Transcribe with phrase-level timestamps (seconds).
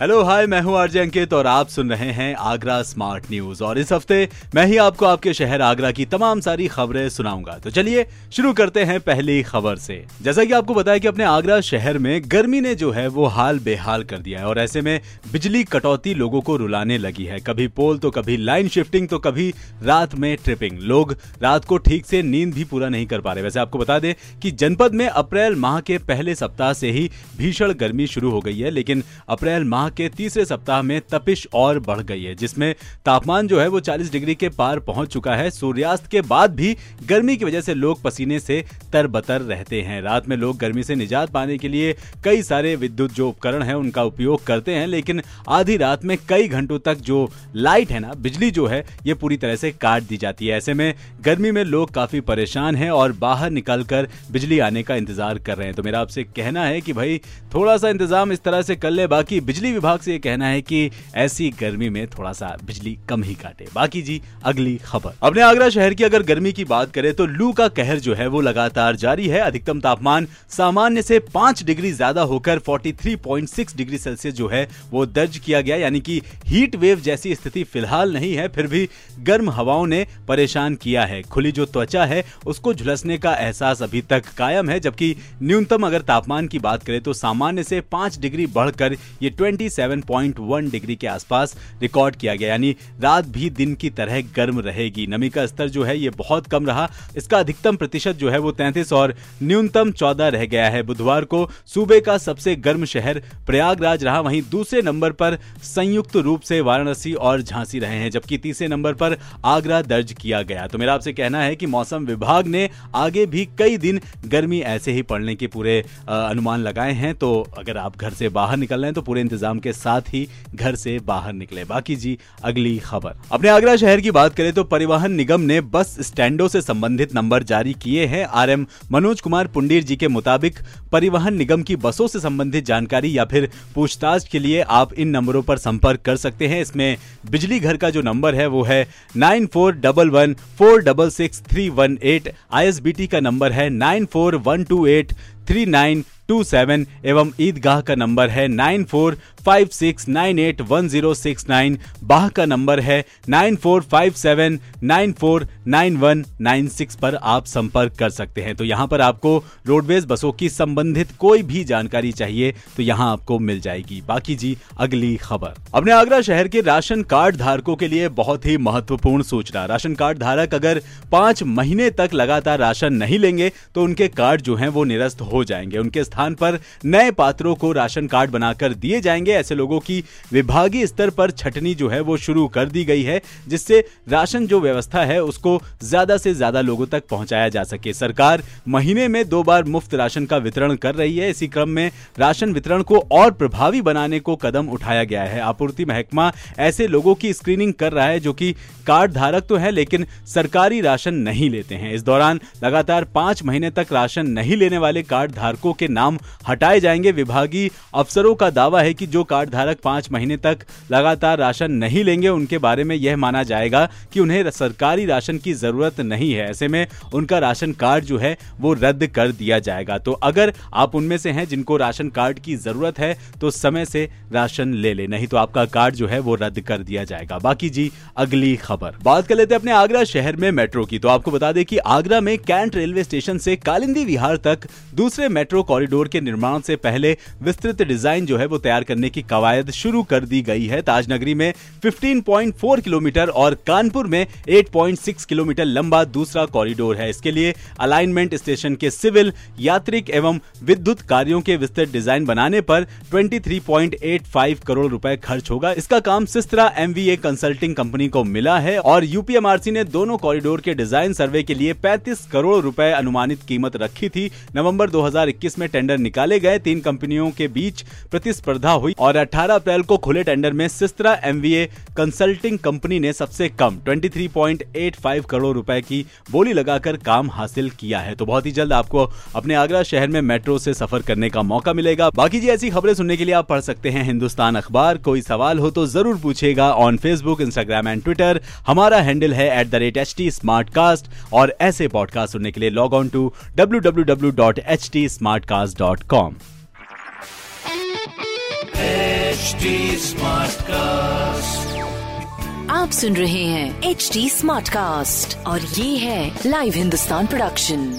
[0.00, 3.78] hello hi मैं हूँ RJ अंकित और आप सुन रहे हैं आगरा स्मार्ट न्यूज़ और
[3.78, 8.06] इस हफ़्ते मैं ही आपको आपके शहर आगरा की तमाम सारी खबरें सुनाऊँगा। तो चलिए,
[8.32, 12.20] शुरू करते हैं पहली खबर से। जैसा कि आपको बताया कि अपने आगरा शहर में
[12.26, 15.00] गर्मी ने जो है वो हाल बेहाल कर दिया है और ऐसे में
[15.32, 19.48] बिजली कटौती लोगों को रुलाने लगी है। कभी पोल तो कभी लाइन शिफ्टिंग तो कभी
[19.82, 23.44] रात में ट्रिपिंग। लोग रात को ठीक से नींद भी पूरा नहीं कर पा रहे।
[23.44, 24.12] वैसे आपको बता दें
[24.42, 28.58] कि जनपद में अप्रैल माह के पहले सप्ताह से ही भीषण गर्मी शुरू हो गई
[28.58, 32.74] है, लेकिन अप्रैल माह के तीसरे सप्ताह में तपिश और बढ़ गई है, जिसमें
[33.06, 36.76] तापमान जो है वो 40 डिग्री के पार पहुँच चुका है। सूर्यास्त के बाद भी
[37.06, 40.94] गर्मी की वजह से लोग पसीने से तरबतर रहते हैं। रात में लोग गर्मी से
[40.94, 45.22] निजात पाने के लिए कई सारे विद्युत जो उपकरण है, उनका उपयोग करते हैं, लेकिन
[45.48, 49.36] आधी रात में कई घंटों तक जो लाइट है ना, बिजली जो है, ये पूरी
[49.36, 53.12] तरह से काट दी जाती है। ऐसे में गर्मी में लोग काफ़ी परेशान हैं और
[53.12, 56.92] बाहर निकलकर बिजली आने का इंतज़ार कर रहे हैं। तो मेरा आपसे कहना है कि
[56.92, 57.20] भाई,
[57.54, 60.60] थोड़ा सा इंतज़ाम इस तरह से कर ले, बाकी बिजली विभाग से ये कहना है
[60.62, 65.42] कि ऐसी गर्मी में थोड़ा सा बिजली कम ही काटे। बाकी जी, अगली खबर। अपने
[65.42, 68.40] आगरा शहर की अगर गर्मी की बात करें तो लू का कहर जो है वो
[68.40, 74.48] लगातार जारी है। अधिकतम तापमान सामान्य से पाँच डिग्री ज़्यादा होकर 43.6 डिग्री सेल्सियस जो
[74.48, 78.66] है वो दर्ज किया गया। यानी कि हीट वेव जैसी स्थिति फ़िलहाल नहीं है, फिर
[78.66, 78.88] भी
[79.20, 84.02] गर्म हवाओं ने परेशान किया है। खुली जो त्वचा है, उसको झुलसने का एहसास अभी
[84.02, 88.46] तक कायम है। जबकि न्यूनतम अगर तापमान की बात करें तो सामान्य से पाँच डिग्री
[88.48, 89.30] बढ़कर ये
[89.68, 95.06] 27.1 डिग्री के आसपास रिकॉर्ड किया गया। यानी रात भी दिन की तरह गर्म रहेगी।
[95.06, 98.52] नमी का स्तर जो है, ये बहुत कम रहा। इसका अधिकतम प्रतिशत जो है, वो
[98.52, 104.04] तैंतीस और न्यूनतम चौदह रह गया है। बुधवार को सूबे का सबसे गर्म शहर प्रयागराज
[104.04, 108.68] रहा। वहीं दूसरे नंबर पर संयुक्त रूप से वाराणसी और झांसी रहे हैं, जबकि तीसरे
[108.68, 112.68] नंबर पर आगरा दर्ज किया गया। तो मेरा आपसे कहना है कि मौसम विभाग ने
[112.94, 115.78] आगे भी कई दिन गर्मी ऐसे ही पड़ने के पूरे
[116.08, 119.51] अनुमान लगाए हैं। तो अगर आप घर से बाहर निकल रहे हैं तो पूरे इंतज़ाम
[119.58, 124.10] के साथ ही घर से बाहर निकले। बाकी जी, अगली खबर। अपने आगरा शहर की
[124.10, 128.66] बात करें तो परिवहन निगम ने बस स्टैंडों से संबंधित नंबर जारी किए हैं। आरएम
[128.92, 130.58] मनोज कुमार पुंडीर जी के मुताबिक
[130.92, 135.42] परिवहन निगम की बसों से संबंधित जानकारी या फिर पूछताछ के लिए आप इन नंबरों
[135.42, 136.96] पर संपर्क कर सकते हैं। इसमें
[137.30, 138.86] बिजली घर का जो नंबर है, वो है
[139.16, 142.32] nine four double one four double six three one eight.
[142.52, 145.12] आई का नंबर है nine four one two eight.
[145.48, 149.16] Three nine two seven एवं ईदगाह का नंबर है nine four
[149.46, 154.12] five six nine eight one zero six nine Bah का number है nine four five
[154.12, 158.86] seven nine four nine one nine six पर आप संपर्क कर सकते हैं। तो यहाँ
[158.88, 159.36] पर आपको
[159.66, 164.56] रोडवेज़ बसों की संबंधित कोई भी जानकारी चाहिए तो यहाँ आपको मिल जाएगी। बाकी जी,
[164.78, 169.64] अगली खबर। अपने आगरा शहर के राशन कार्ड धारकों के लिए बहुत ही महत्वपूर्ण सूचना।
[169.66, 170.82] राशन कार्ड धारक अगर
[171.12, 175.42] पाँच महीने तक लगातार राशन नहीं लेंगे तो उनके कार्ड जो है वो निरस्त हो
[175.44, 180.02] जाएँगे। उनके स्थान पर नए पात्रों को राशन कार्ड बनाकर दिए जाएँगे। ऐसे लोगों की
[180.32, 184.60] विभागीय स्तर पर छटनी जो है वो शुरू कर दी गई है, जिससे राशन जो
[184.60, 189.42] व्यवस्था है उसको ज़्यादा से ज़्यादा लोगों तक पहुँचाया जा सके। सरकार महीने में दो
[189.42, 193.30] बार मुफ़्त राशन का वितरण कर रही है। इसी क्रम में राशन वितरण को और
[193.32, 198.06] प्रभावी बनाने को कदम उठाया गया है। आपूर्ति महकमा ऐसे लोगों की स्क्रीनिंग कर रहा
[198.06, 198.52] है जो कि
[198.86, 203.70] कार्ड धारक तो है, लेकिन सरकारी राशन नहीं लेते हैं। इस दौरान लगातार पाँच महीने
[203.70, 206.18] तक राशन नहीं लेने वाले कार्ड धारकों के नाम
[206.48, 210.58] हटाए जाएँगे। विभागीय अफसरों का दावा है कि जो कार्ड धारक पाँच महीने तक
[210.90, 215.52] लगातार राशन नहीं लेंगे, उनके बारे में यह माना जाएगा कि उन्हें सरकारी राशन की
[215.54, 219.98] ज़रूरत नहीं है। ऐसे में उनका राशन कार्ड जो है, वो रद्द कर दिया जाएगा।
[219.98, 224.08] तो अगर आप उनमें से हैं जिनको राशन कार्ड की ज़रूरत है तो समय से
[224.32, 227.70] राशन ले ले, नहीं तो आपका कार्ड जो है, वो रद्द कर दिया जाएगा। बाकी
[227.70, 231.30] जी, अगली खबर। बात कर लेते हैं अपने आगरा शहर में मेट्रो की। तो आपको
[231.30, 234.58] बता दें कि आगरा में कैंट रेलवे स्टेशन से कालिंदी विहार तक
[234.94, 239.22] दूसरे मेट्रो कॉरिडोर के निर्माण से पहले विस्तृत डिज़ाइन जो है वो तैयार करने की
[239.24, 241.52] कवायद शुरू कर दी गई है। ताजनगरी में
[241.82, 248.74] 15.4 किलोमीटर और कानपुर में 8.6 किलोमीटर लंबा दूसरा कॉरिडोर है। इसके लिए अलाइनमेंट स्टेशन
[248.74, 255.50] के सिविल यात्रिक एवं विद्युत कार्यों के विस्तृत डिज़ाइन बनाने पर 23.85 करोड़ रुपए खर्च
[255.50, 260.60] होगा। इसका काम सिस्त्रा एमवीए कंसल्टिंग कंपनी को मिला है और यूपीएमआरसी ने दोनों कॉरिडोर
[260.60, 265.68] के डिज़ाइन सर्वे के लिए 35 करोड़ रुपए अनुमानित कीमत रखी थी। नवंबर 2021 में
[265.68, 270.52] टेंडर निकाले गए। तीन कंपनियों के बीच प्रतिस्पर्धा हुई और 18 अप्रैल को खुले टेंडर
[270.52, 271.64] में सिस्त्रा एमवीए
[271.96, 278.14] कंसल्टिंग कंपनी ने सबसे कम 23.85 करोड़ रुपए की बोली लगाकर काम हासिल किया है।
[278.14, 281.72] तो बहुत ही जल्द आपको अपने आगरा शहर में मेट्रो से सफ़र करने का मौका
[281.72, 285.22] मिलेगा। बाकी जी, ऐसी खबरें सुनने के लिए आप पढ़ सकते हैं हिंदुस्तान अखबार। कोई
[285.22, 289.74] सवाल हो तो ज़रूर पूछेगा on Facebook Instagram and Twitter हमारा हैंडल है at the
[289.74, 293.80] rate H T smart cast और ऐसे पॉडकास्ट सुनने के लिए log on to W
[293.80, 296.34] W W dot H T smart cast dot com
[299.32, 299.68] HD
[300.62, 301.80] cast
[302.70, 307.90] आप सुन रहे हैं एच डी स्मार्ट कास्ट और ये है लाइव हिंदुस्तान प्रोडक्शन